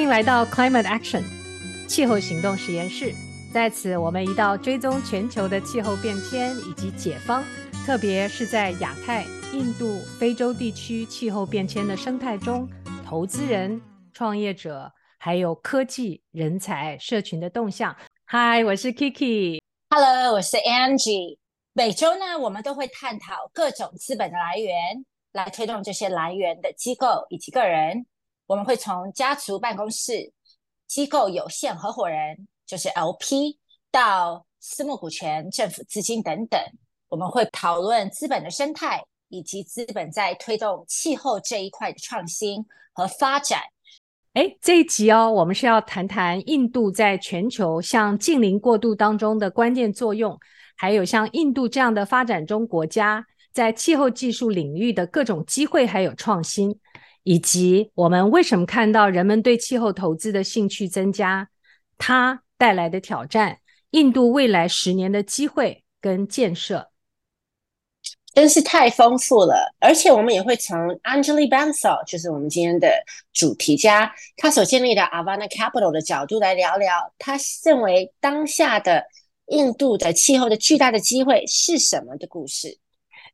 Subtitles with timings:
[0.00, 1.22] 欢迎来到 Climate Action
[1.86, 3.12] 气候行动实验室。
[3.52, 7.44] 在此，我们一道追踪全球的气候变迁以及解方，
[7.84, 12.66] 特别是在亚太、印度、非洲地区气候变迁的生态中，
[13.04, 13.78] 投资人、
[14.14, 17.94] 创业者，还有科技人才社群的动向。
[18.28, 19.60] Hi，我是 Kiki。
[19.90, 21.36] Hello，我是 Angie。
[21.74, 28.06] 每周呢，我们都会探讨各种资本的来源，来推动这些来源的机构以及个人。
[28.50, 30.32] 我们会从家族办公室、
[30.88, 33.56] 机构有限合伙人，就是 LP，
[33.92, 36.60] 到私募股权、政府资金等等。
[37.08, 43.60] 我们会讨论资本的生态，以及资本在推动气候这一块的创新和发展。
[44.32, 50.36] 哎，这一集哦，我们是要谈谈印度在全球向近邻过渡当中的关键作用，
[50.76, 56.76] 还有像印度这样的发展中国家在气候技术领域的各种机会还有创新，
[57.22, 61.48] 以及我们为什么看到人们对气候投资的兴趣增加，
[61.98, 63.58] 它带来的挑战，
[63.90, 66.88] 印度未来十年的机会跟建设。
[68.32, 72.88] 真是太丰富了，而且我们也会从 Anjali Bansal，就是我们今天的
[73.32, 79.04] 主题家，他所建立的 Avana Capital 的角度来聊聊，他认为当下的
[79.48, 82.78] 印度的气候的巨大的机会是什么的故事。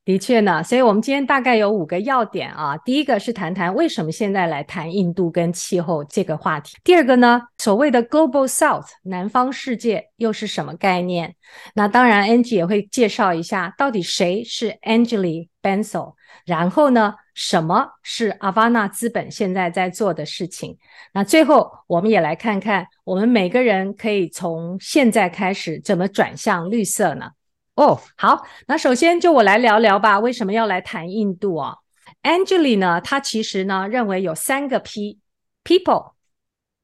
[0.07, 2.77] 的确呢，所以我们今天大概有五个要点啊。
[2.85, 6.77] 第一个是谈谈为什么现在来谈印度跟气候这个话题。
[6.85, 11.35] 第二个呢，所谓的 Global South 南方世界又是什么概念？
[11.75, 20.79] 那当然，Angie 也会介绍一下到底谁是 Angelie Bansal，然后呢，什么是 Avana 资本现在在做的事情？
[21.13, 27.31] 那最后我们也来看看，我们每个人可以从现在开始怎么转向绿色呢？
[27.77, 30.19] 哦好，那首先就我来聊聊吧。
[30.19, 31.77] 为什么要来谈印度啊
[32.23, 36.13] ？Angeli 呢，他其实呢认为有三个 P：People、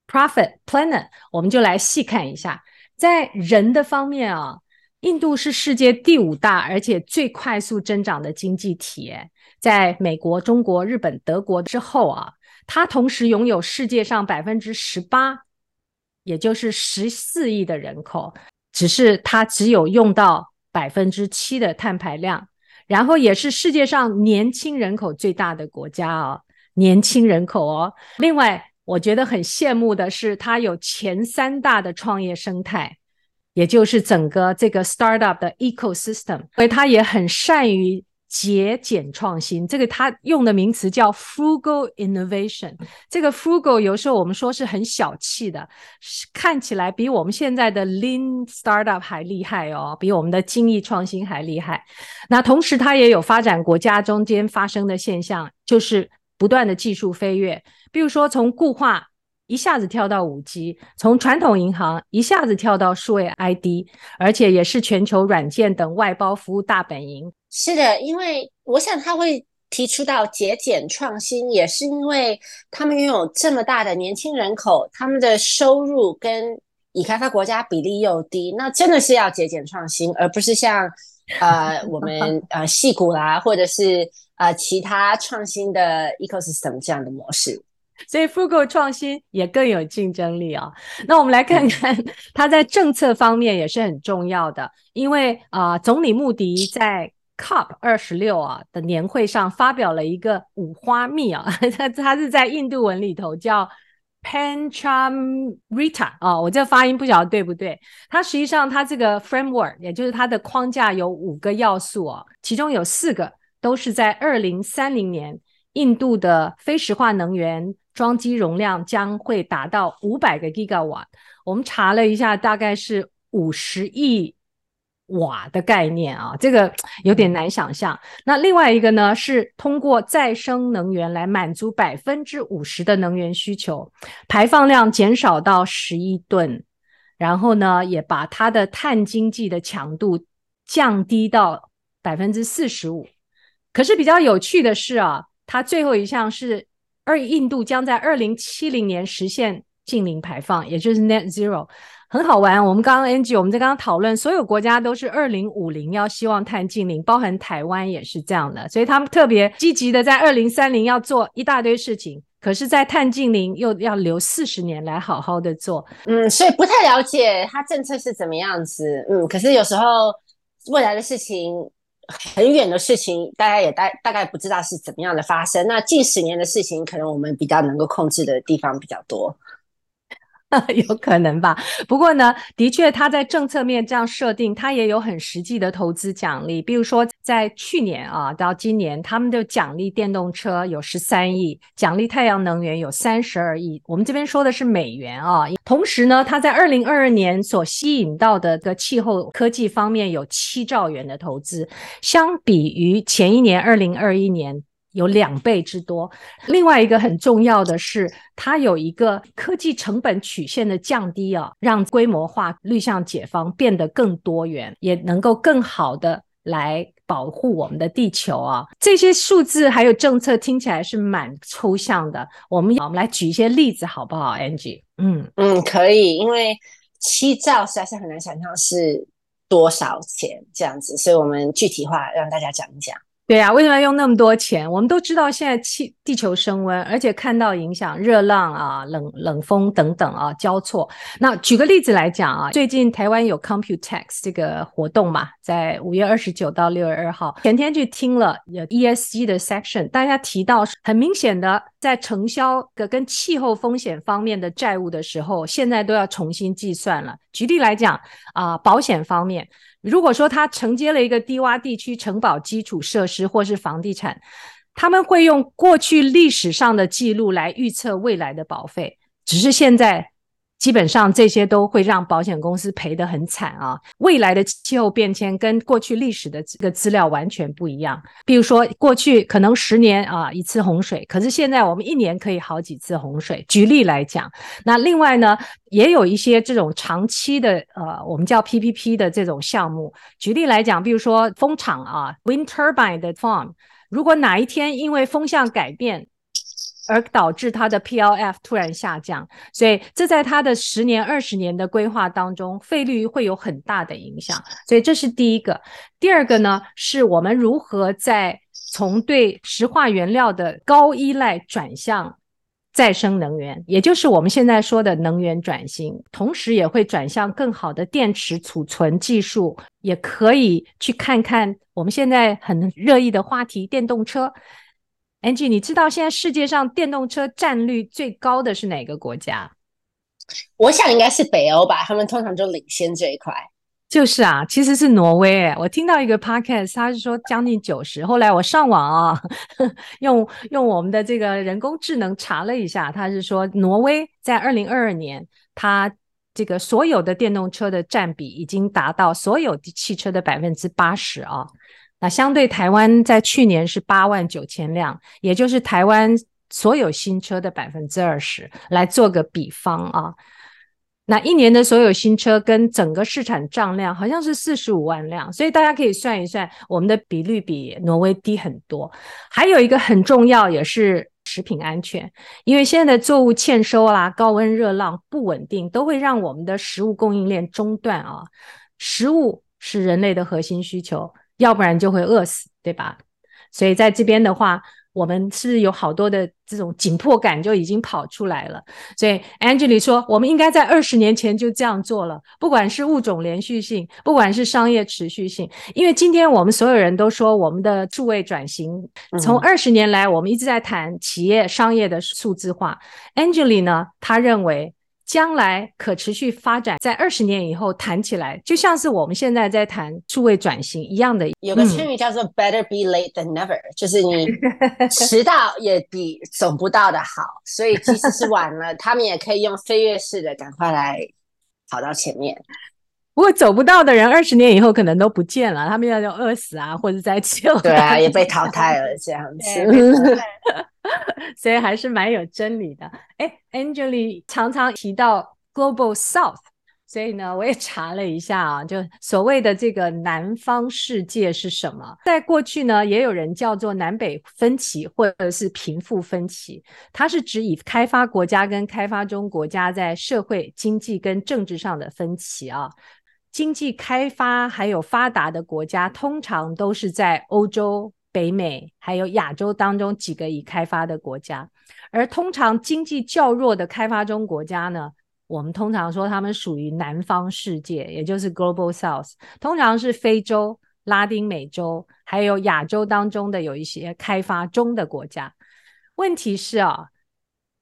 [0.07, 1.09] Profit、Planet。
[1.31, 2.63] 我们就来细看一下，
[2.95, 4.59] 在人的方面啊，
[5.01, 9.15] 印度是世界第五大而且最快速增长的经济体，
[9.61, 12.35] 在美国、中国、日本、德国之后啊，
[12.67, 15.39] 它同时拥有世界上百分之十八，
[16.25, 18.35] 也就是十四亿的人口，
[18.73, 20.52] 只是它只有用到。
[20.73, 22.49] 百分之七的碳排量，
[22.87, 26.41] 然后也是世界上年轻人口最大的国家哦，
[26.75, 27.93] 年轻人口哦。
[28.19, 32.97] 另外，我觉得很羡慕的是，它有前三大的创业生态，
[33.53, 38.03] 也就是整个这个 startup 的 ecosystem，所以它也很善于。
[38.33, 42.75] 节俭创新，这个他用的名词叫 frugal innovation。
[43.11, 45.69] 这个 frugal 有时候我们说是很小气的，
[46.33, 51.85] 看起来比我们现在的 lean startup 还厉害哦，比我们的精益创新还厉害。
[52.31, 59.09] 那同时，它也有发展国家中间发生的现象，就是不断的技术飞跃，比如说从固话
[59.47, 63.87] 一下子跳到五 G，从传统银行一下子跳到数位 ID，
[64.19, 67.31] 而且也是全球软件等外包服务大本营。
[67.55, 72.41] 是的，因为我想他会提出到节俭创新，也是因为
[72.71, 76.59] 他们拥有这么大的年轻人口，他们的收入跟
[76.93, 80.91] 已开发国家比例又低，那真的是要节俭创新，而不是像
[81.41, 87.63] 呃我们呃矽谷啦，或者是呃其他创新的 ecosystem 这样的模式。
[88.09, 90.73] 所以 frugal 创新也更有竞争力啊、哦。
[91.07, 91.97] 那我们来看看
[92.35, 101.45] 他在政策方面也是很重要的，因为啊、呃，总理穆迪在 COP 二十六啊的年会上发表了一个五花密啊，
[101.77, 103.69] 它它是在印度文里头叫
[104.23, 107.77] Panchamrita 啊，我这发音不晓得对不对？
[108.09, 115.37] 它实际上它这个 framework 也就是它的框架有五个要素啊，其中有四个都是在二零三零年，
[115.73, 121.07] 印度的非石化能源装机容量将会达到五百个 gigawatt，
[121.45, 124.37] 我们查了一下，大概是五十亿。
[125.13, 126.73] 瓦的概念啊，这个
[127.05, 127.99] 有点难想象。
[128.25, 133.91] 那另外一个呢，是通过再生能源来满足百分之五十的能源需求，
[134.29, 136.63] 排放量减少到十亿吨，
[137.17, 140.27] 然后呢，也把它的碳经济的强度
[140.67, 141.71] 降低到
[142.03, 143.07] 百分之四十五。
[143.73, 146.67] 可是比较有趣的是啊，它最后一项是
[147.05, 151.69] 二印度将在二零七零年实现净零排放，也就是 Net Zero。
[152.13, 170.13] 很好玩，我们刚刚 Angie，我们在刚刚讨论，所有国家都是二零五零要希望碳净零，包含台湾也是这样的，所以他们特别积极的在二零三零要做一大堆事情，可是，在碳净零又要留四十年来好好的做，嗯，所以不太了解它政策是怎么样子，嗯，可是有时候
[170.67, 171.55] 未来的事情
[172.35, 179.35] 很远的事情，大家也大大概不知道是怎么样的发生，那近十年的事情，可能我们比较能够控制的地方比较多。
[180.89, 181.57] 有可能吧，
[181.89, 186.61] 不过呢，的确，他在政策面这样设定，他也有很实际的投资奖励。
[186.61, 193.81] 比如说，在去年啊到今年，他们的奖励电动车有十三亿，奖励太阳能源有三十二亿。
[193.87, 195.45] 我们这边说的是美元啊。
[195.65, 201.69] 同时呢，他在二零二二年所吸引到的个气候科技方面有七兆元的投资，
[202.03, 204.63] 相比于前一年二零二一年。
[204.93, 206.11] 有两倍之多。
[206.47, 218.65] 另外一个很重要的是，它有一个科技成本曲线的降低啊，让规模化绿项解方变得更多元，也能够更好的来保护我们的地球啊。
[218.81, 224.83] 这些数字还有政策听起来是蛮抽象的，我们我们来举一些例子好不好，Angie？
[224.99, 226.57] 嗯嗯，可以，因为
[226.99, 229.07] 七兆实在是很难想象是
[229.49, 232.97] 多少钱这样子，所以我们具体化让大家讲一讲。
[233.33, 234.71] 对呀、为什么要用那么多钱？
[234.71, 240.87] 我们都知道现在气地球升温，而且看到影响热浪啊、冷冷风等等啊交错。
[241.19, 257.17] 那举个例子来讲啊，最近台湾有 Computex 这个活动嘛，在五月二十九到六月二号，前天去听了有 ESG 的 section，大家提到很明显的在承销的跟气候风险方面的债务的时候，现在都要重新计算了。
[257.33, 258.01] 举例来讲
[258.35, 259.47] 啊，保险方面。
[259.81, 264.17] 如果说他承接了一个低洼地区承保基础设施或是房地产，
[264.75, 270.12] 他们会用过去历史上的记录来预测未来的保费，只是现在。
[270.63, 273.77] 基本上这些都会让保险公司赔得很惨啊！
[273.99, 278.01] 未来的气候变迁跟过去历史的这个资料完全不一样。
[278.25, 283.45] 比如说，过去可能十年啊一次洪水，可是现在我们一年可以好几次洪水。
[283.49, 284.31] 举例来讲，
[284.65, 285.37] 那另外呢，
[285.71, 289.93] 也有一些这种长期的呃，我们叫 PPP 的这种项目。
[290.21, 293.51] 举例来讲，比如说风场啊，wind turbine 的 farm，
[293.91, 296.07] 如果哪一天因为风向改变，
[296.89, 304.37] 而导致它的 PLF 突然下降，所以这在它的十年、二十年的规划当中，费率会有很大的影响。
[304.67, 305.61] 所以这是第一个。
[306.01, 308.41] 第二个呢，是我们如何在
[308.73, 312.17] 从对石化原料的高依赖转向
[312.73, 324.33] 再生能源，也就是我们现在说的能源转型，同时也会转向更好的电池储存技术，也可以去看看我们现在很热议的话题——电动车。
[325.23, 329.51] Angie，你知道现在世界上电动车占率最高的是哪个国家？
[330.57, 333.33] 我想应该是北欧吧，他们通常就领先这一块。
[333.89, 335.55] 就是啊，其实是挪威。
[335.59, 338.05] 我听到一个 podcast，他是说将近九十。
[338.05, 339.23] 后来我上网啊，
[340.01, 345.25] 用用我们的这个人工智能查了一下，他是说挪威在二零二二年，
[345.55, 345.93] 它
[346.33, 351.47] 这个所有的电动车的占比已经达到所有汽车的百分之八十啊。
[352.03, 356.13] 那相对台湾在去年是八万九千辆，也就是台湾
[356.51, 360.13] 所有新车的百分之二十，来做个比方啊。
[361.07, 368.91] 那一年的所有新车跟整个市场账量好像是四十五万辆，所以大家可以算一算，我们的比率比挪威低很多。
[369.31, 372.11] 还有一个很重要也是食品安全，
[372.45, 378.25] 因为现在的作物欠收啦、高温热浪不稳定，都会让我们的食物供应链中断啊。
[378.79, 381.13] 食物是人类的核心需求。
[381.43, 382.97] 要不然就会饿死，对吧？
[383.51, 384.63] 所以在这边的话，
[384.95, 388.63] 我们是不是有好多的这种紧迫感就已经跑出来了？
[388.97, 398.71] 所以 Angie 说，我们应该在二十年前就这样做了，不管是物种连续性，不管是商业持续性，因为今天我们所有人都说我们的数位转型，
[399.21, 402.79] 从二十年来我们一直在谈企业商业的数字化。
[403.17, 404.73] Angie 呢，他认为。
[405.13, 411.29] 将来可持续发展，在二十年以后谈起来，就像是我们现在在谈数位转型一样的。
[411.41, 414.27] 有个成语叫做 “better be late than never”，嗯，就是你
[414.89, 417.23] 迟到也比走不到的好。
[417.45, 420.99] 所以即使是晚了， 他们也可以用飞跃式的赶快来
[421.69, 422.35] 跑到前面。
[423.15, 430.19] 不过走不到的人，二十年以后可能都不见了，他们要要饿死啊，或者在气候对啊， 也被淘汰了这样子。
[431.37, 432.91] 所以还是蛮有真理的。
[433.19, 436.39] 哎，Angie 常常提到 Global South，
[436.87, 441.97] 所以呢，我也查了一下啊，就所谓的这个南方世界是什么？
[442.05, 452.69] 在过去呢，也有人叫做南北分歧或者是贫富分歧，它是指以开发国家跟开发中国家在社会、经济跟政治上的分歧啊。
[453.33, 457.93] 经济开发还有发达的国家，通常都是在欧洲。
[458.15, 461.49] 北美还有亚洲当中几个已开发的国家，
[461.91, 464.93] 而通常经济较弱的开发中国家呢，
[465.27, 475.35] 我们通常说他们属于南方世界，也就是 Global South，通常是非洲、拉丁美洲还有亚洲当中的有一些开发中的国家。
[475.95, 476.89] 问题是啊，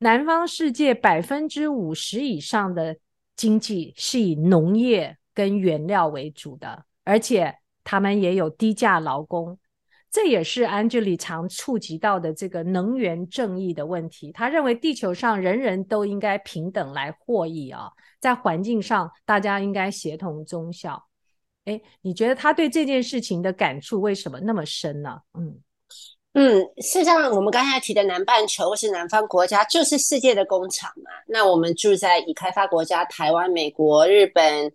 [0.01, 2.97] 南方世界百分之五十以上的
[3.37, 9.59] 经济是以农业跟原料为主的，而且他们也有低价劳工。
[10.11, 14.31] 这也是 Angie 常触及到的这个能源正义的问题。
[14.33, 21.03] 他认为地球上人人都应该平等来获益啊，在环境上大家应该协同忠孝。
[21.65, 25.17] 哎，你觉得他对这件事情的感触为什么那么深呢？
[25.39, 25.59] 嗯
[26.35, 31.11] 嗯，事实上，我们刚才提的南半球或是南方国家就是世界的工厂嘛。
[31.27, 34.71] 那我们住在已开发国家，台湾、美国、日本。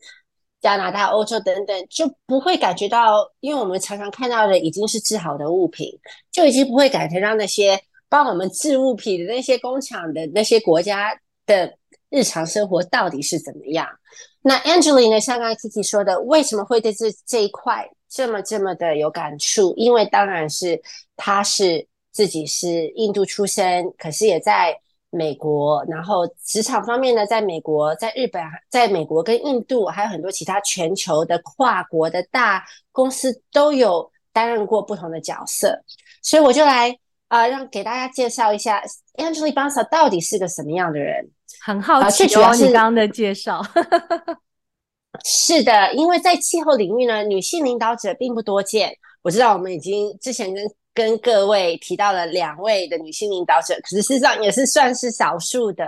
[0.66, 5.96] 加拿大、欧洲等等，就不会感觉到，因为我们常常看到的已经是制好的物品，
[6.32, 7.80] 就已经不会感觉到那些
[8.10, 11.72] 帮我们制物品的那些工厂的那些国家的
[12.10, 13.88] 日常生活到底是怎么样。
[14.42, 15.20] 那 Angelina？
[15.20, 19.72] 像刚才 Kiki 说的，为什么会对这这一块这么这么的有感触？
[19.78, 20.82] 因为当然是
[21.16, 24.76] 他是自己是印度出生，可是也在。
[25.16, 35.82] 美国，然后职场方面呢，在美国、在日本、在美国跟印度，还有很多其他全球的跨国的大公司都有担任过不同的角色，
[36.22, 36.90] 所以我就来
[37.30, 38.84] 啊、呃，让给大家介绍一下
[39.18, 41.30] Angela Bansal 到底是个什么样的人。
[41.62, 43.62] 很好奇哦，你刚刚的介绍。
[45.24, 48.94] 是的，因为在气候领域呢，女性领导者并不多见。
[49.22, 50.64] 我知道我们已经之前跟
[50.96, 55.88] 跟各位提到了两位的女性领导者，可是事实上也是算是少数的，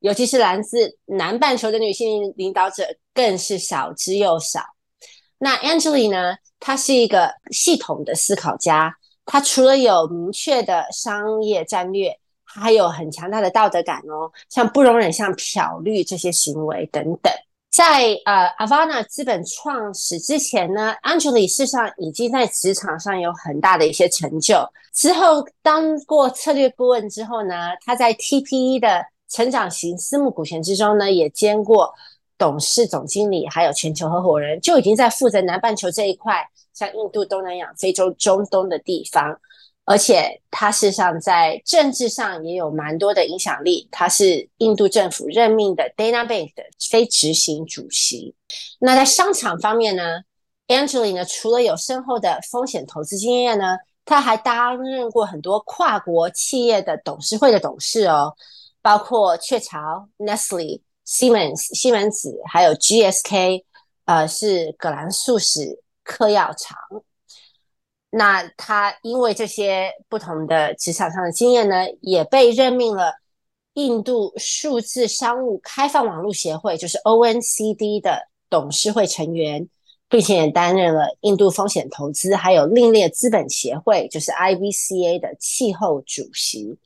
[0.00, 4.62] 尤其是来自南半球的女性领导者更是少之又少。
[5.38, 6.36] 那 Angela 呢？
[6.58, 8.94] 她是一个系统的思考家，
[9.24, 17.32] 她除了有明确的商业战略，还有很强大的道德感哦，像不容忍像漂绿这些行为等等。
[17.70, 24.56] 在呃，Avana 资本创始之前呢，Angela 事实上已经在职场上有很大的一些成就。
[24.92, 31.94] 之后当过策略顾问之后呢，他在 TPE 的成长型私募股权之中呢，也兼过
[32.36, 39.40] 董事总经理，还有全球合伙人，就已经在负责南半球这一块，像印度、东南亚、非洲、中东的地方。
[39.84, 48.34] 而且他事实上在政治上也有蛮多的影响力，他是印度政府任命的 Dana Bank 的非执行主席。
[48.78, 50.20] 那在商场方面呢
[50.68, 58.32] ，Angela 呢，除了有深厚的风险投资经验呢，他还担任过很多跨国企业的董事会的董事哦，
[58.82, 63.64] 包括雀巢、Nestle、Siemens 西门子，还有 GSK，
[64.04, 66.78] 呃，是葛兰素史嗑药厂。
[68.10, 73.14] 那他因为这些不同的职场上的经验呢，也被任命了
[73.74, 79.68] 印度数字商务开放网络协会，就是 ONCD 的董事会成员，
[80.08, 86.76] 并且也担任了印度风险投资还有另类资本协会，就是 IBCA 的气候主席。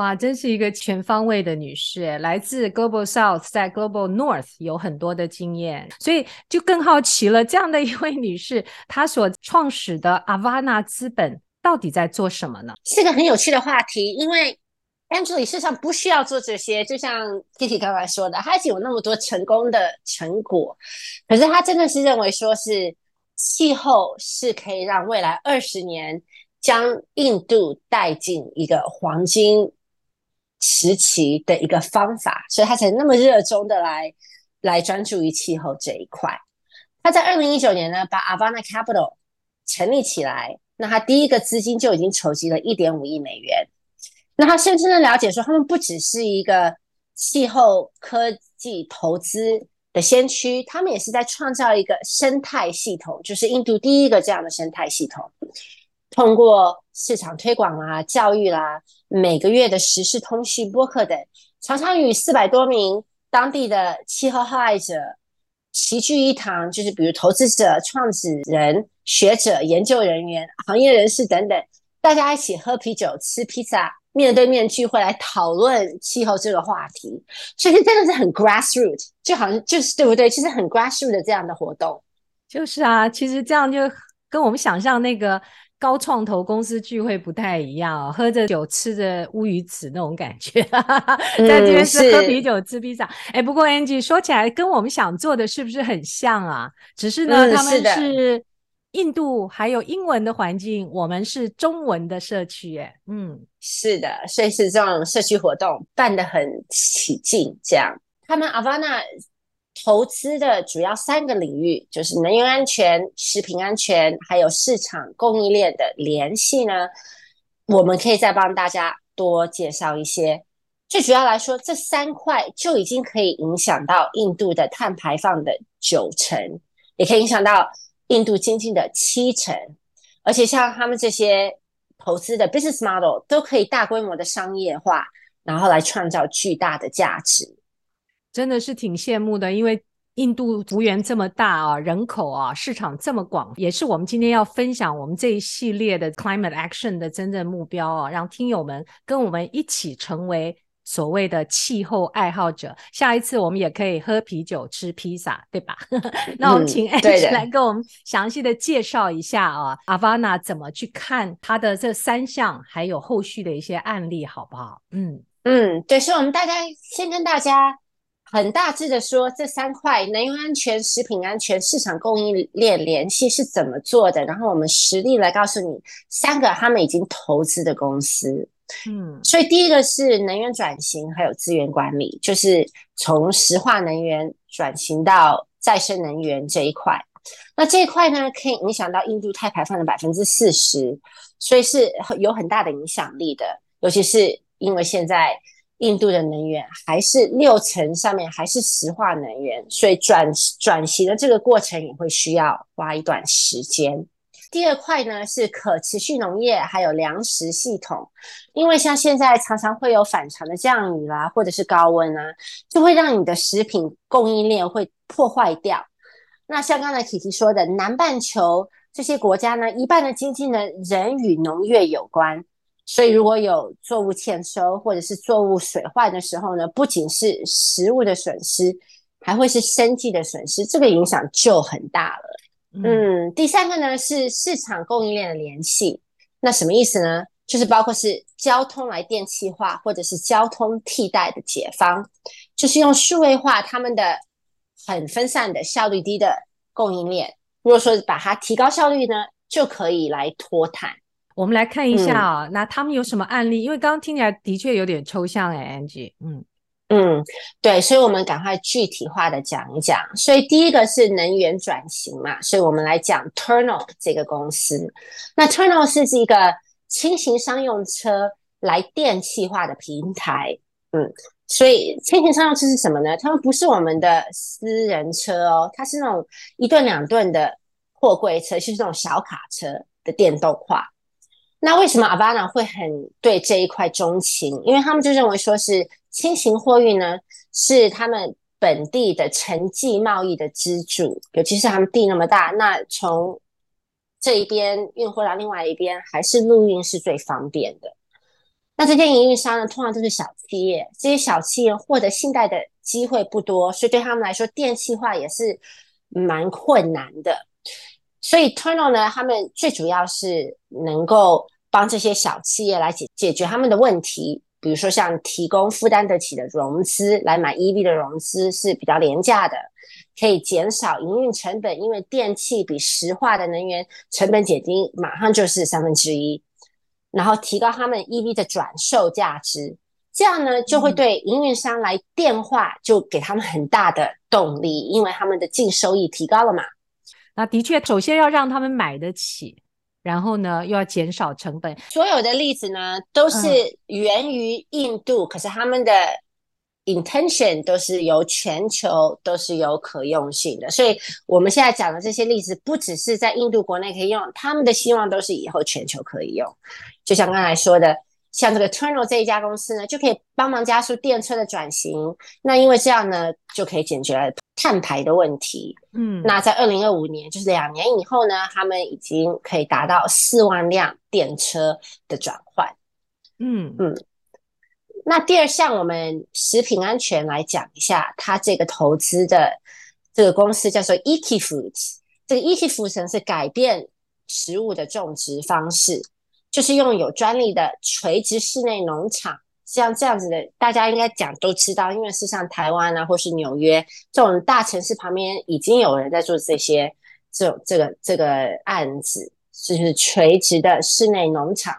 [0.00, 7.44] 哇，真是一个全方位的女士，来自 Global South，在 Global North 有很多的经验，所以就更好奇了。
[7.44, 12.72] 这样的一位女士，她所创始的 Avana 资本到底在做什么呢？
[12.86, 14.58] 是个很有趣的话题，因为
[15.10, 17.28] Angela 事实上不需要做这些，就像
[17.58, 20.74] Kitty 刚才说的，她已经有那么多成功的成果，
[21.28, 22.96] 可是她真的是认为说是
[23.36, 26.22] 气候是可以让未来二十年
[26.58, 29.70] 将印度带进一个黄金。
[30.60, 34.12] 时期的一个方法，所以他才那么热衷的来
[34.60, 36.38] 来专注于气候这一块。
[37.02, 39.14] 他在二零一九年呢，把 Avana Capital
[39.66, 43.66] 成立起来，那他第一个资金就已经筹集了一点五亿美元。
[44.36, 46.74] 那他深深的了解说，他们不只是一个
[47.14, 55.30] 气候科技投资的先驱，他们也是在创造一个生态系统，就是印度第一个这样的生态系统。
[56.10, 61.16] 通过市场推广啦、教育啦、每个月的时事通讯播客等，
[61.60, 64.94] 常常与四百多名当地的气候害害者
[65.72, 71.62] 齐聚一堂，就是比如投资者、创始人、学者、研究人员、行业人士等等，
[72.00, 77.22] 大家一起喝啤酒、吃披萨，面对面聚会来讨论气候这个话题。
[77.56, 80.28] 所以真的是很 grassroot，就好像就是对不对？
[80.28, 82.02] 其实很 grassroot 的这样的活动，
[82.48, 83.78] 就是啊，其实这样就
[84.28, 85.40] 跟我们想象那个。
[85.80, 90.62] 高创投公司聚会不太一样哦，喝着酒吃着乌鱼子那种感觉，
[91.38, 93.06] 在这边是喝啤酒吃披萨。
[93.32, 96.70] 哎、嗯，不过 Angie 说起来跟我们想做的是不是很像啊？
[96.94, 98.44] 只是呢，嗯、他们是
[98.92, 102.76] 印度还有英文的环境，我们是中文的社区。
[102.76, 107.58] 哎，嗯，是的，所以是这种社区活动办得很起劲。
[107.64, 107.90] 这样，
[108.26, 109.00] 他们 Avana。
[109.84, 116.88] 投资的主要三个领域就是能源安全、食品安全，还有市场供应链的联系呢。
[117.66, 120.44] 我们可以再帮大家多介绍一些。
[120.88, 126.60] 最主要来说，这三块就已经可以影响到印度的碳排放的九成，
[126.96, 127.70] 也可以影响到
[128.08, 129.54] 印度经济的七成。
[130.22, 131.56] 而且像他们这些
[131.96, 135.06] 投资的 business model 都可以大规模的商业化，
[135.44, 137.59] 然后来创造巨大的价值。
[138.32, 139.82] 真的是挺羡慕的，因为
[140.14, 150.56] 印度幅员这么大啊，人口啊，市场这么广，也是我们今天要分享我们这一系列的 climate action 的真正目标啊，让听友们跟我们一起成为。
[150.82, 155.76] 所谓的气候爱好者，下一次我们也可以喝啤酒、吃披萨，对吧？
[156.36, 164.80] 那我们请 Angie 来跟我们详细的介绍一下啊，Avana 怎么去看它的这三项，还有后续的一些案例，好不好？
[164.90, 167.78] 嗯嗯，对，所以我们大家先跟大家
[168.32, 178.48] 很大致的说，这三块能源安全、食品安全、市场供应链联系是怎么做的，然后我们实例来告诉你三个他们已经投资的公司。
[178.88, 186.96] 嗯，所以第一个是能源转型，还有资源管理，就是从石化能源转型到再生能源这一块。
[187.56, 190.96] 那这一块呢，可以影响到印度碳排放的百分之四十，
[191.40, 193.44] 所以是有很大的影响力的。
[193.80, 195.36] 尤其是因为现在
[195.80, 204.06] 印度的能源还是六成上面还是石化能源，所以转转型的这个过程也会需要花一段时间。
[204.50, 208.10] 第二块呢是可持续农业，还有粮食系统，
[208.52, 212.34] 因为像现在常常会有反常的降雨啦，或者是高温啊，
[212.68, 215.86] 就会让你的食品供应链会破坏掉。
[216.46, 222.44] 那像刚才 Kiki 说的，南半球这些国家呢，一半的经济呢仍与农业有关，
[222.92, 228.76] 所以如果有作物欠收或者是作物水患的时候呢，不仅是食物的损失，
[229.20, 232.24] 还会是生计的损失，这个影响就很大了。
[232.72, 236.00] 嗯，第三个呢是市场供应链的联系，
[236.40, 237.22] 那什么意思呢？
[237.46, 242.10] 就是包括是交通来电气化，或者是交通替代的解方，
[242.56, 244.18] 就是用数位化他们的
[244.84, 246.34] 很分散的效率低的
[246.72, 247.36] 供应链。
[247.62, 250.90] 如果说把它提高效率呢，就可以来脱碳。
[251.34, 253.62] 我们来看一下啊、那他们有什么案例？
[253.62, 256.44] 因为刚刚听起来的确有点抽象哎，Angie，嗯。
[256.92, 257.22] 嗯，
[257.62, 259.96] 对，所以，我们赶快具体化的讲一讲。
[260.16, 264.92] 所以，第一个是能源转型嘛，所以我们来讲 Turno 这个公司。
[265.36, 266.52] 那 Turno 是一个
[266.88, 270.58] 轻型商用车来电气化的平台。
[270.90, 271.08] 嗯，
[271.46, 273.16] 所以轻型商用车是什么呢？
[273.18, 277.56] 他们不是我们的私人车哦，它是那种一吨两吨的
[277.92, 279.68] 货柜车，就是这种小卡车
[280.02, 280.88] 的电动化。
[281.60, 284.60] 那为什么 Avana 会很对这一块钟情？
[284.64, 285.88] 因为他们就认为说是。
[286.12, 287.20] 轻型货运呢，
[287.52, 293.40] 是他们本地的城际贸易的支柱，尤其是他们地那么大，那从
[294.20, 297.94] 这一边运货到另外一边，还是陆运是最方便的。
[298.76, 305.60] 那这些营运商呢，通常都是小企业，这些小企业获得信贷的机会不多，所以对他们来说，电气化也是
[306.08, 307.46] 蛮困难的。
[308.20, 314.42] 所以 Turno 呢，他们最主要是能够帮这些小企业来解解决他们的问题。
[314.62, 319.56] 比如说，像提供负担得起的融资来买 EV 的融资是比较廉价的，
[320.20, 326.42] 可以减少营运成本，因为电器比石化的能源成本减低，马上就是三分之一，
[327.10, 329.78] 然后提高他们 EV 的转售价值，
[330.12, 336.62] 这样呢就会对营运商来电化就给他们很大的动力，因为他们的净收益提高了嘛。
[337.40, 339.56] 那的确，首先要让他们买得起。
[340.02, 341.74] 然后呢，又要减少成本。
[341.90, 343.48] 所有的例子呢，都是
[343.86, 345.92] 源于印度，嗯、可是他们的
[346.84, 350.70] intention 都是由全球，都是有可用性的。
[350.70, 356.46] 所以我们现在讲的这些例子，不只是在印度国内可以用，他们的希望都是以后全球可以用。
[357.04, 357.96] 就像刚才说的。
[358.32, 361.92] 像这个 Turnl 这一家公司呢，就可以帮忙加速电车的转型。
[362.42, 365.74] 那因为这样呢，就可以解决了碳排的问题。
[365.94, 372.68] 嗯，那在二零二五年，就是两年以后呢，他们已经可以达到四万辆电车的转换。
[373.38, 374.04] 嗯嗯。
[375.06, 379.50] 那第二项，我们食品安全来讲一下，它这个投资的
[380.12, 381.96] 这个公司叫做 Eki Foods。
[382.26, 383.88] 这个 Eki Foods 是改变
[384.28, 386.02] 食物的种植方式。
[386.50, 389.38] 就是用有专利的垂直室内农场，
[389.72, 396.92] 像这样子的，大家应该讲都知道，因为是像台湾啊，或是纽约这种大城市旁边，已经有人在做这些
[397.32, 401.74] 这种这个这个案子，就是垂直的室内农场，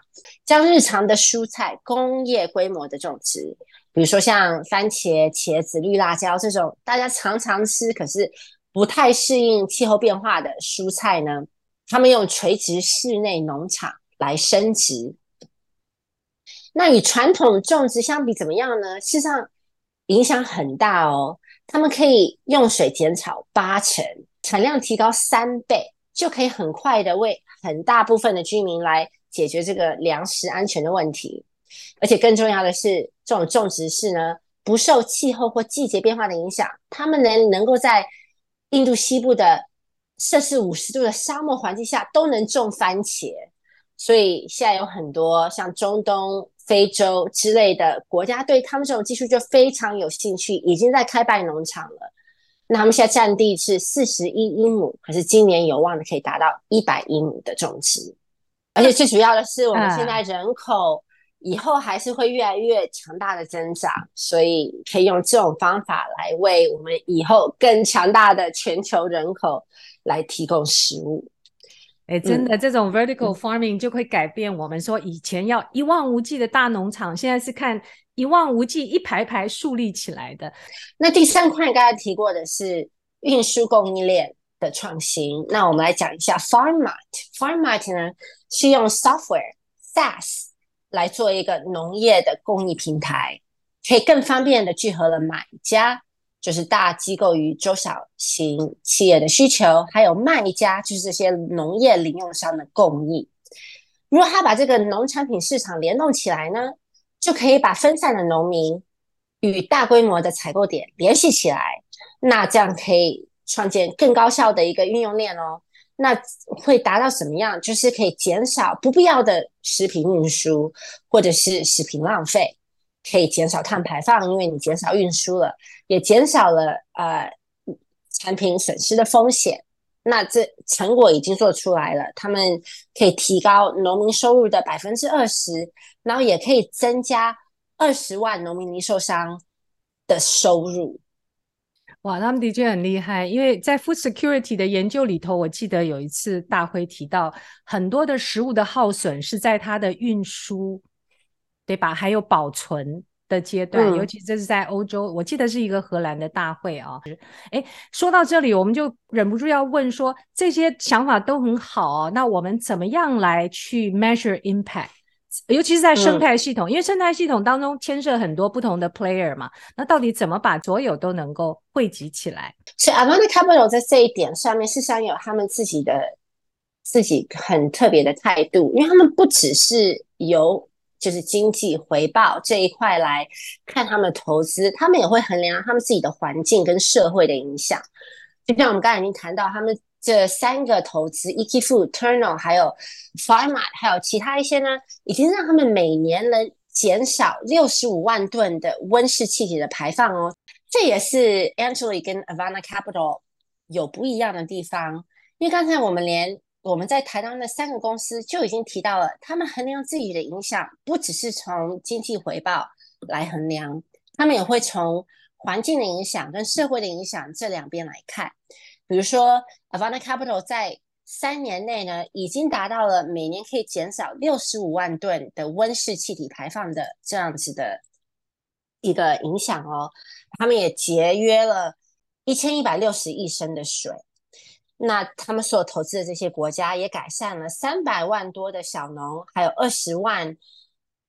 [0.46, 3.56] 将日常的蔬菜工业规模的种植，
[3.92, 8.30] 比如说像番茄、茄子、绿辣椒这种大家常常吃，可是
[8.72, 11.42] 不太适应气候变化的蔬菜呢，
[11.88, 13.92] 他们用垂直室内农场。
[14.18, 15.16] 来升级。
[16.72, 19.00] 那与传统种植相比怎么样呢？
[19.00, 19.48] 事实上
[20.06, 21.38] 影响很大哦。
[21.66, 24.04] 他们可以用水减少八成，
[24.42, 31.44] 产量提高三倍，就可以很快的为很大部分的居民来解决这个粮食安全的问题。
[32.00, 38.06] 而且更重要的是，这种种植式呢，不受气候或季节变化的影响，他们能能够在
[38.70, 39.64] 印度西部的
[40.18, 43.32] 摄氏五十度的沙漠环境下都能种番茄。
[43.96, 52.12] 所以现在有很多像中东、非洲之类的国家，对他们这种技术就非常有兴趣，已经在开办农场了。
[52.68, 58.14] 那他们现在占地是四十一英亩，可是今年有望的可以达到一百英亩的种植。
[58.74, 61.04] 而且最主要的是，我们现在人口
[61.40, 69.62] 以后还是会越来越强大的增长，所以可以用这种方法来为我们以后更强大的全球人口
[70.04, 71.26] 来提供食物。
[72.06, 77.80] 哎，真的，这种 vertical farming 就会改变我们说以前要一望无际的大农场，现在是看
[78.16, 80.52] 一望无际一排排树立起来的。
[80.98, 86.92] 那第三块刚才提过的是运输供应链的创新，那我们来讲一下 FarmMart。
[87.38, 88.12] FarmMart 呢
[88.50, 89.54] 是用 software
[89.94, 90.48] SaaS
[90.90, 93.40] 来做一个农业的供应平台，
[93.88, 96.02] 可以更方便的聚合了买家。
[96.42, 103.26] 就是大机构与中小型企业的需求，还有卖家，就是这些农业零用商的供应。
[104.10, 106.72] 如果他把这个农产品市场联动起来呢，
[107.20, 108.82] 就可以把分散的农民
[109.40, 111.82] 与大规模的采购点联系起来。
[112.20, 115.62] 那这样可以创建更高效的一个运用链哦。
[115.96, 117.60] 那会达到什么样？
[117.60, 120.72] 就是可以减少不必要的食品运输，
[121.08, 122.56] 或者是食品浪费。
[123.10, 125.54] 可以减少碳排放，因为你减少运输了，
[125.86, 127.30] 也减少了呃
[128.20, 129.64] 产品损失的风险。
[130.04, 132.60] 那这成果已经做出来了，他们
[132.98, 135.52] 可以提高农民收入的百分之二十，
[136.02, 137.36] 然后也可以增加
[137.76, 139.40] 二十万农民零售商
[140.06, 141.00] 的收入。
[142.02, 147.32] 哇，他们的确很厉害，因为在 food security 的研究里头，我记得有一次大辉提到，
[147.64, 150.82] 很多的食物的耗损是在它的运输。
[151.66, 151.94] 对吧？
[151.94, 157.00] 还有保存的阶段，嗯、尤其这是在欧洲，我记得是一个荷兰的大会啊。
[157.50, 164.88] 哎，说到这里，我们就忍不住要问说，这些想法都很好啊，那我们怎么样来去 measure impact？
[165.46, 169.48] 尤其是在生态系统，嗯、因为生态系统当中牵涉很多不同的 player 嘛。
[169.74, 172.54] 那到底怎么把所有都能够汇集起来？
[172.76, 176.02] 所以 Avana Capital 在这一点上面，事实上有他们自己的
[176.82, 180.68] 自己很特别的态度，因为他们不只是由
[181.02, 183.26] 就是经济回报这一块来
[183.66, 187.82] 看他们的投资，他们也会衡量他们自己的环境跟社会的影响。
[188.46, 192.72] 就像我们刚才已经谈到，他们这三个投资，Eky Food、Turnl 还有
[193.18, 194.68] FarmMart，还有其他一些呢，
[195.02, 200.36] 已经让他们每年能减少六十五万吨的温室气体的排放哦。
[200.70, 203.22] 这也是 Angeli 跟 Avana Capital
[203.66, 205.04] 有不一样的地方，
[205.38, 206.40] 因为刚才我们连。
[206.62, 212.68] 我们在台湾的三个公司就已经提到了，他们衡量自己的影响，不只是从经济回报
[213.08, 213.82] 来衡量，
[214.14, 215.04] 他们也会从
[215.36, 218.30] 环境的影响跟社会的影响这两边来看。
[218.86, 227.80] 比如说，Avana Capital 在三年内呢，已经达到了每年可以减少六十五万吨的温室气体排放的这样子的
[228.80, 229.90] 一个影响哦。
[230.38, 231.74] 他们也节约了
[232.24, 233.90] 一千一百六十亿升的水。
[234.84, 240.36] 那他们所投资的这些国家也改善了三百万多的小农，还有二十万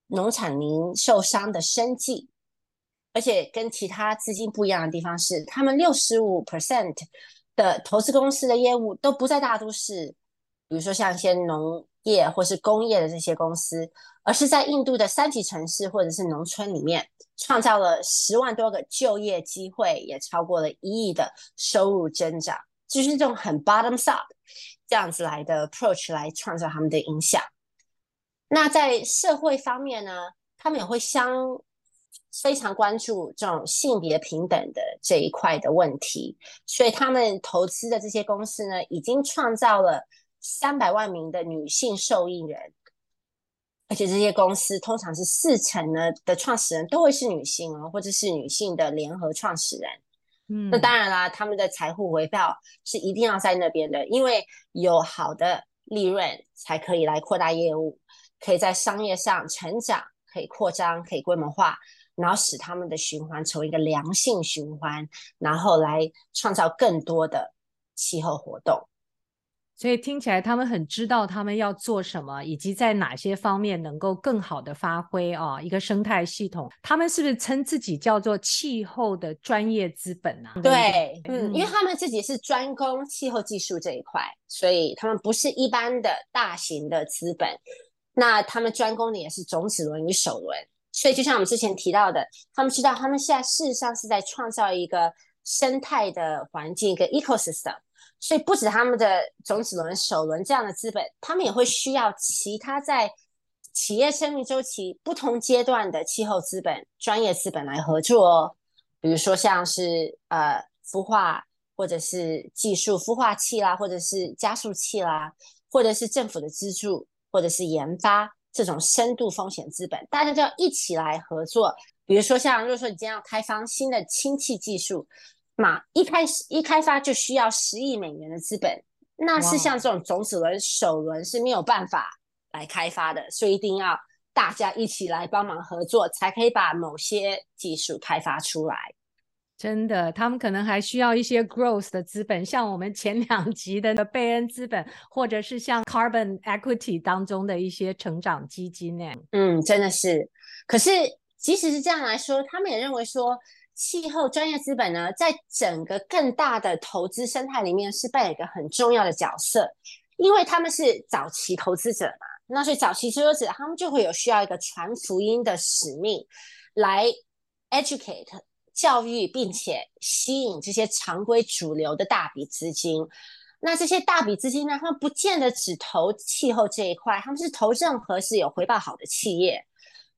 [0.07, 2.29] 农产零售商的生计，
[3.13, 6.95] 而且跟其他资金不一样的地方是，他们六十五 percent
[7.55, 10.13] 的投资公司的业务都不在大都市，
[10.69, 22.55] 比如说像一些农业或是工业的这些公司，而是在印度的三级城市或者是农村里面，创造了十万多个就业机会，也超过了一亿的收入增长。
[22.93, 24.27] 就是这种很 bottoms up
[24.87, 27.41] 这样子来的 approach 来创造他们的影响。
[28.49, 30.11] 那在社会方面呢，
[30.57, 31.59] 他们也会相
[32.31, 36.37] 非常关注这种性别平等的这一块的问题。
[36.67, 40.07] 所以他们投资的这些公司呢，已经创造了
[40.39, 42.59] 三百万名的女性受益人，
[43.87, 49.89] 而且这些公司通常是四成呢的创始人都会是女性哦，或者是女性的联合创始人。
[50.49, 57.97] 嗯，那当然啦，他们的财富回报是一定要在那边的，因为有好的利润才可以来扩大业务，
[58.39, 61.77] 可以在商业上成长，可以扩张，可以规模化，
[62.15, 65.07] 然后使他们的循环成为一个良性循环，
[65.39, 66.01] 然后来
[66.33, 67.53] 创造更多的
[67.95, 68.87] 气候活动。
[69.83, 76.71] 所以听起来他们很知道他们要做什么，以及在哪些方面能够更好的发挥啊，一个生态系统。
[76.81, 80.53] 他们是不是称自己叫做气候的专业资本啊？
[80.63, 87.49] 对，嗯，因为他们自己是专攻气候技术这一块，所以他们不是一般的大型的资本。
[88.13, 90.57] 那他们专攻的也是种子轮与首轮。
[90.93, 95.11] 所以就像我们之前提到的，他们知道他们现在事实上是在创造一个
[95.43, 97.75] 生态的环境，一个 ecosystem。
[98.23, 103.11] 所以不止他们的种子轮、首轮这样的资本，他们也会需要其他在
[103.73, 108.55] 企业生命周期不同阶段的气候资本、专业资本来合作哦。
[109.01, 111.43] 比如说像是呃孵化，
[111.75, 115.33] 或者是技术孵化器啦，或者是加速器啦，
[115.69, 121.75] 或者是政府的资助，或者是研发这种深度风险资本，大家就要一起来合作。
[122.05, 125.05] 比如说像如果说你今天要开发新的氢气技术。
[125.55, 128.83] 嘛，一开始一开发就需要十亿美元的资本，
[129.17, 132.09] 那是像这种种子轮、首轮是没有办法
[132.51, 133.95] 来开发的，所以一定要
[134.33, 138.75] 大家一起来帮忙合作，才可以把某些技术开发出来。
[139.55, 149.05] 真的，他们可能还需要一些 growth 的资本，像我们前两集的贝恩资本，或者是像 carbon equity 当中的一些成长基金呢。
[149.31, 150.27] 嗯，真的是。
[150.65, 150.89] 可是
[151.37, 153.37] 即使是这样来说，他们也认为说。
[153.75, 159.67] 气候专业资本呢，在整个更大的投资生态里面是扮演一个很重要的角色，
[160.17, 166.25] 因为他们是早期投资者嘛，那所以早期投资者他们就会有需要一个传福音的使命，
[166.73, 167.05] 来
[167.71, 168.27] educate
[168.73, 173.05] 教育，并且吸引这些常规主流的大笔资金。
[173.59, 179.65] 那这些大笔资金呢，他们不见得只投气候这一块，他们是投任何是有回报好的企业。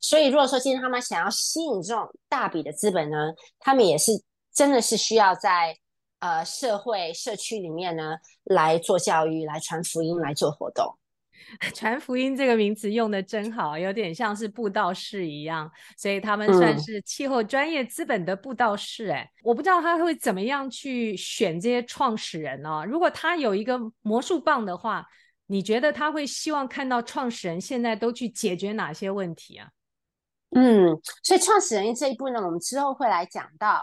[0.08, 4.12] 所以，如果说今天他们想要吸引这种大笔的资本呢，他们也是
[4.54, 5.76] 真的是需要在
[6.20, 10.96] 呃社会社区里面呢来做教育、来传福音、来做活动。
[11.74, 15.70] 传福音这个名词用的真好，有点像是布道士一样。
[15.98, 19.08] 所以他们算是气候专业资本的布道士。
[19.10, 22.86] 哎、嗯，我不知道他会怎么样去选这些创始人呢、哦？
[22.88, 25.06] 如果他有一个魔术棒的话，
[25.48, 29.70] 你觉得他会希望看到创始人现在都去解决哪些问题啊？
[30.56, 33.82] 嗯，所以创始人这一步呢，我们之后会来讲到。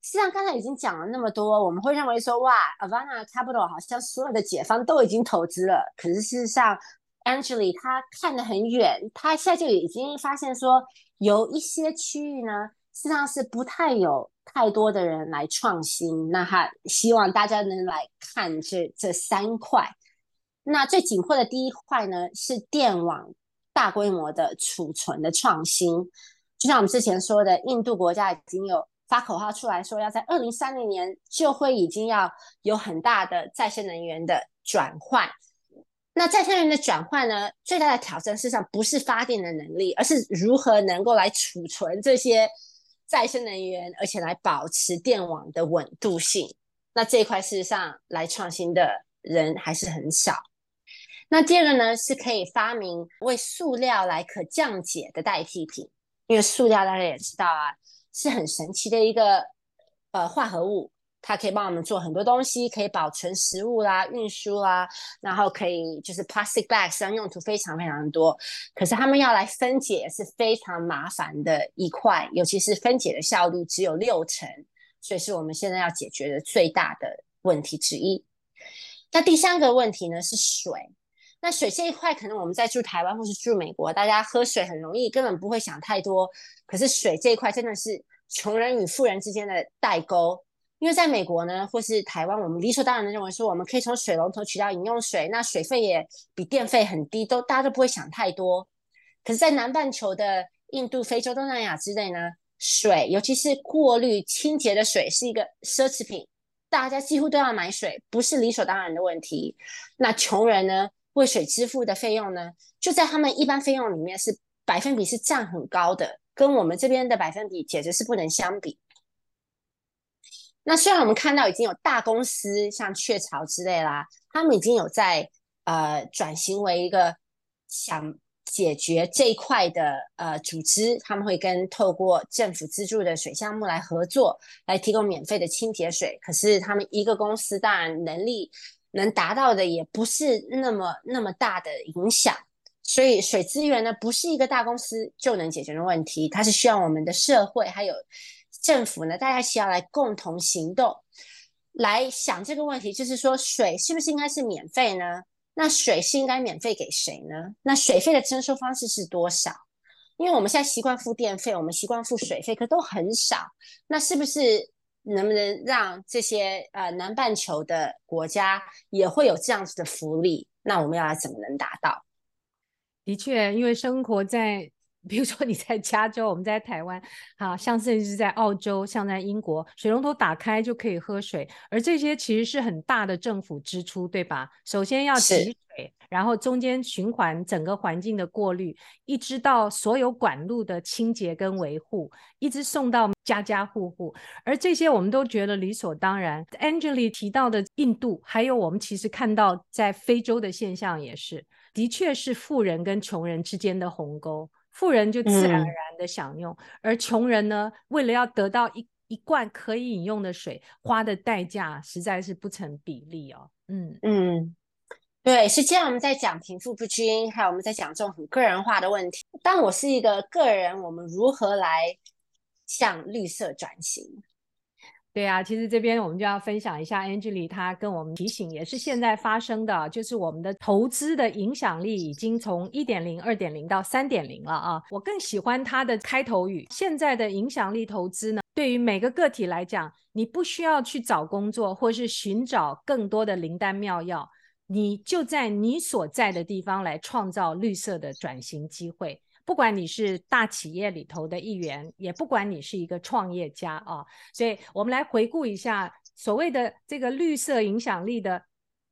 [0.00, 5.82] 实际上，刚才已经讲了那么多，我们会认为说，哇，Avana Capital 好像所有的解方都已经投资了。
[5.96, 6.76] 可是事实上
[7.24, 10.84] ，Angela 他看得很远，他现在就已经发现说，
[11.16, 12.52] 有一些区域呢，
[12.94, 16.30] 实际上是不太有太多的人来创新。
[16.30, 19.88] 那他希望大家能来看这这三块。
[20.64, 23.34] 那最紧迫的第一块呢，是电网。
[23.74, 25.90] 大规模的储存的创新，
[26.56, 32.32] 就像我们之前说的，印度国家已经有发口号出来说，要在二零三零年就会已经要
[32.62, 35.28] 有很大的再生能源的转换。
[36.14, 42.48] 那再生能源的转换呢，最大的挑战事实上不是发电的能力，而是如何能够来储存这些
[43.06, 46.48] 再生能源，而且来保持电网的稳度性。
[46.94, 50.34] 那这一块事实上来创新的人还是很少。
[51.36, 55.90] 那第二个呢，是可以发明为塑料来可降解的代替品，
[56.28, 57.74] 因为塑料大家也知道啊，
[58.12, 59.42] 是很神奇的一个
[60.12, 64.88] 呃化合物，它可以帮我们做很多东西，可以保存食物啦、运输啦，
[65.20, 68.38] 然后可以就是 plastic bags 上用途非常非常多。
[68.72, 74.48] 可是他们要来分解也是非常麻烦的一块，尤其是分解的效率只有六成，
[75.00, 78.24] 所以是我们现在要解决的最大的问题之一。
[79.10, 80.94] 那第三个问题呢，是水。
[81.44, 86.26] 那水这一块，可能我们在住台湾或是住美国，大家喝水很容易，根本不会想太多。
[86.64, 90.42] 可是水这一块真的是穷人与富人之间的代沟，
[90.78, 96.02] 因为在美国呢，或是台湾，我们理所当然的认为说，我们可以从水龙头取到饮用水，那水费也
[96.34, 98.66] 比电费很低，都大家都不会想太多。
[99.22, 102.20] 可是，在南半球的印度、非洲、东南亚之类呢，
[102.58, 106.26] 水，尤其是过滤清洁的水，是一个奢侈品，
[106.70, 109.54] 大家几乎都要买水，不是理所当然的问题。
[109.98, 110.88] 那穷人呢？
[111.14, 118.78] 为水支付的费用呢，就在他们一般费用里面是百分比是占很高的，跟我们这边的百分比简直是不能相比。
[120.64, 125.28] 那虽然我们看到已经有大公司像雀巢之类啦，他们已经有在
[125.64, 127.16] 呃转型为一个
[127.68, 136.18] 想解决这一块的呃组织，他们会跟透过政府资助的水项目来合作，来提供免费的清洁水。
[136.22, 138.50] 可是他们一个公司当然能力。
[138.94, 142.34] 能达到的也不是那么那么大的影响，
[142.82, 147.94] 所以水资源呢，不是一个大公司就能解决的问题，它是需要我们的社会还有
[148.62, 150.94] 政府呢，大家需要来共同行动。
[151.72, 155.22] 来想这个问题，就是说水是不是应该是免费呢？
[155.54, 157.54] 那水是应该免费给谁呢？
[157.62, 159.50] 那水费的征收方式是多少？
[160.16, 163.38] 因为我们现在习惯付电费，我们习惯付水费，可都很少。
[163.88, 164.70] 那是不是
[165.04, 170.48] 能不能让这些呃南半球的国家也会有这样子的福利？
[170.62, 172.04] 那我们要来怎么能达到？
[173.04, 174.70] 的确，因为生活在。
[175.08, 177.02] 比如说你在加州，我们在台湾，
[177.36, 184.48] 好像甚至是在澳洲，像在英国，水龙头打开就可以喝水，而这些其实是很大的政府支出，对吧？
[184.64, 194.14] 首先要提水，然后中间循环整个环境的过滤，一直到所有管路的清洁跟维护，一直送到家家户户，
[194.44, 196.44] 而这些我们都觉得理所当然。
[196.60, 204.48] Angeline 提到的印度，还有我们其实看到在非洲的现象也是，的确是富人跟穷人之间的鸿沟。
[204.74, 213.48] 富人就自然而然的享用，嗯、而穷人呢，为了要得到一一罐可以饮用的水，花的代价实在是不成比例哦。
[213.68, 214.56] 嗯嗯，
[215.22, 215.86] 对，是这样。
[215.86, 219.24] 我们在讲贫富不均，还有我们在讲这种很个人化的问题。
[219.42, 221.96] 当我是一个个人，我们如何来
[222.66, 224.02] 向绿色转型？
[225.14, 234.82] 对啊，其实这边我们就要分享一下 Angelie 她跟我们提醒，也是现在发生的，就是我们的投资的影响力已经从一点零、二点零到三点零了啊。
[234.90, 244.28] 我更喜欢它的开头语：现在的影响力投资呢，对于每个个体来讲，你不需要去找工作，或是寻找更多的灵丹妙药，
[244.66, 249.20] 你就在你所在的地方来创造绿色的转型机会。
[249.44, 258.42] 不管你是大企业里头的一员，也不管你是一个创业家啊，所以我们来回顾一下所谓的这个绿色影响力的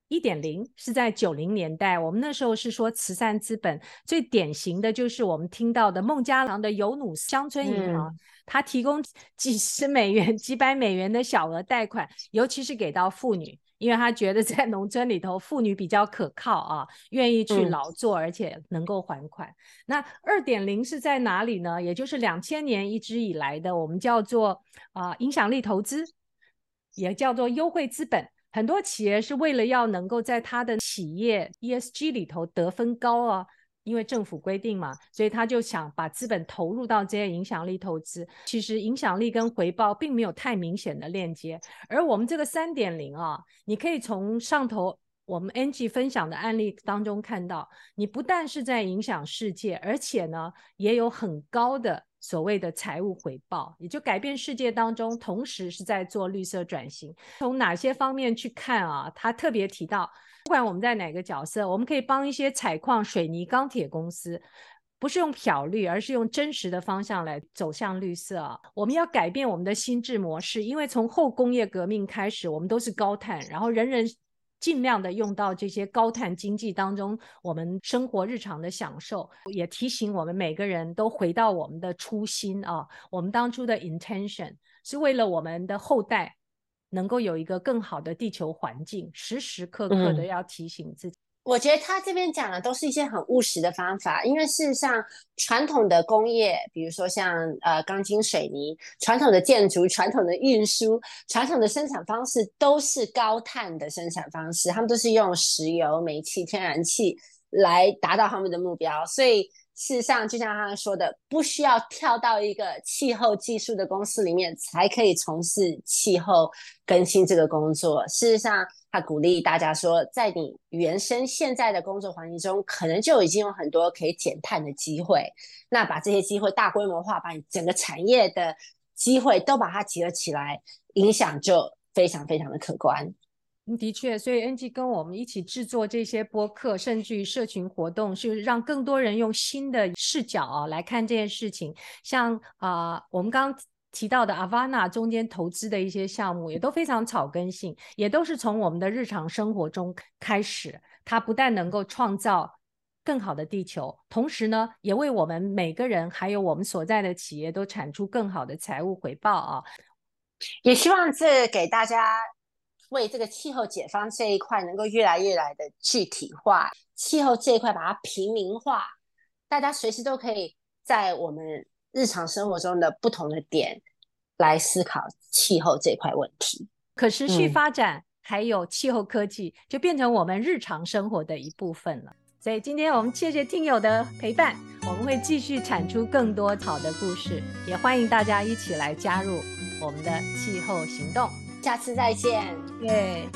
[0.08, 9.02] 一点零，是在九零年代，我们那时候是说慈善资本，最典型的就是我们听到的孟加拉的尤努斯乡村银行，它提供
[9.38, 13.58] 几十美元、 几百美元的小额贷款，尤其是给到妇女。
[13.82, 19.48] 因为他觉得在农村里头，妇女比较可靠啊，愿意去劳作，而且能够还款。
[19.48, 19.54] 嗯、
[19.86, 21.82] 那二点零是在哪里呢？
[21.82, 26.04] 也就是两千年一直以来的，我们叫做啊、呃、影响力投资，
[26.94, 28.28] 也叫做优惠资本。
[28.52, 33.44] 很多企业是为了要能够在他的企业 ESG 里头得分高啊。
[33.84, 38.26] 因为政府规定嘛，所以他就想把资本投入到这些影响力投资。
[38.44, 41.60] 其实影响力跟回报并没有太明显的链接。
[41.88, 57.14] 而我们这个三点零啊，你可以从上头我们 NG 分享的案例当中看到，你不但是在影响世界，而且呢也有很高的所谓的财务回报，也就改变世界当中，同时是在做绿色转型。
[57.38, 59.10] 从哪些方面去看啊？
[59.14, 60.08] 他特别提到。
[60.44, 64.40] 不管我们在哪个角色，我们可以帮一些采矿、水泥、钢铁公司，
[64.98, 68.60] 不是用漂绿，而是用真实的方向来走向绿色。
[68.74, 74.06] 我们要改变我们的心智模式，因为从后工业革命开始，我们都是高碳，然后人人
[74.60, 86.36] 尽量的用到这些高碳经济当中，我们生活日常的享受，也提醒我们每个人都回到我们的初心啊，我们当初的 intention 是为了我们的后代。
[86.94, 91.16] 能够有一个更好的地球环境，时时刻刻的要提醒自己。
[91.16, 95.02] 嗯，我觉得他这边讲的都是一些很务实的方法，因为事实上，
[95.36, 107.16] 传统的工业，比如说像呃钢筋水泥，传统的建筑，传统的运输，传统的生产方式都是高碳的生产方式，他们都是用石油、煤气、天然气
[107.48, 109.50] 来达到他们的目标，所以。
[109.74, 116.50] 事实上，就像他说的，不需要跳到一个气候技术的公司里面才可以从事气候
[116.84, 118.06] 更新这个工作。
[118.06, 125.26] 事实上，他鼓励大家说，在你原生现在的工作环境中，可能就已经有很多可以减碳的机会。
[125.70, 128.54] 那把这些机会大规模化，把你整个产业的
[128.94, 130.60] 机会都把它集合起来，
[130.94, 133.12] 影响就非常非常的可观。
[133.78, 141.72] 的确，所以 NG 跟我们一起制作这些播客，甚至于社群活动，是让更多人用新的视角啊来看这件事情。
[142.02, 143.60] 像啊、我们刚刚
[143.92, 150.80] 提到的 Avana 中间投资的一些项目，也都非常草根性，也都是从我们的日常生活中开始。
[151.04, 152.58] 它不但能够创造
[153.04, 159.62] 更好的地球，同时呢，也为我们每个人还有我们所在的企业都产出更好的财务回报啊。
[160.64, 162.18] 也希望这给大家。
[162.92, 168.84] 为这个气候解放这一块能够越来越来的具体化，气候这一块把它平民化，
[169.48, 173.80] 大家随时都可以在我们日常生活中的不同的点
[174.36, 176.68] 来思考气候这块问题。
[176.94, 182.14] 可持续发展还有气候科技就变成我们日常生活的一部分了。
[182.38, 189.40] 所以今天我们谢谢听友的陪伴，我们会继续产出更多好的故事，也欢迎大家一起来加入
[189.80, 191.30] 我们的气候行动。
[191.62, 192.56] 下次再见。
[192.80, 193.28] 对。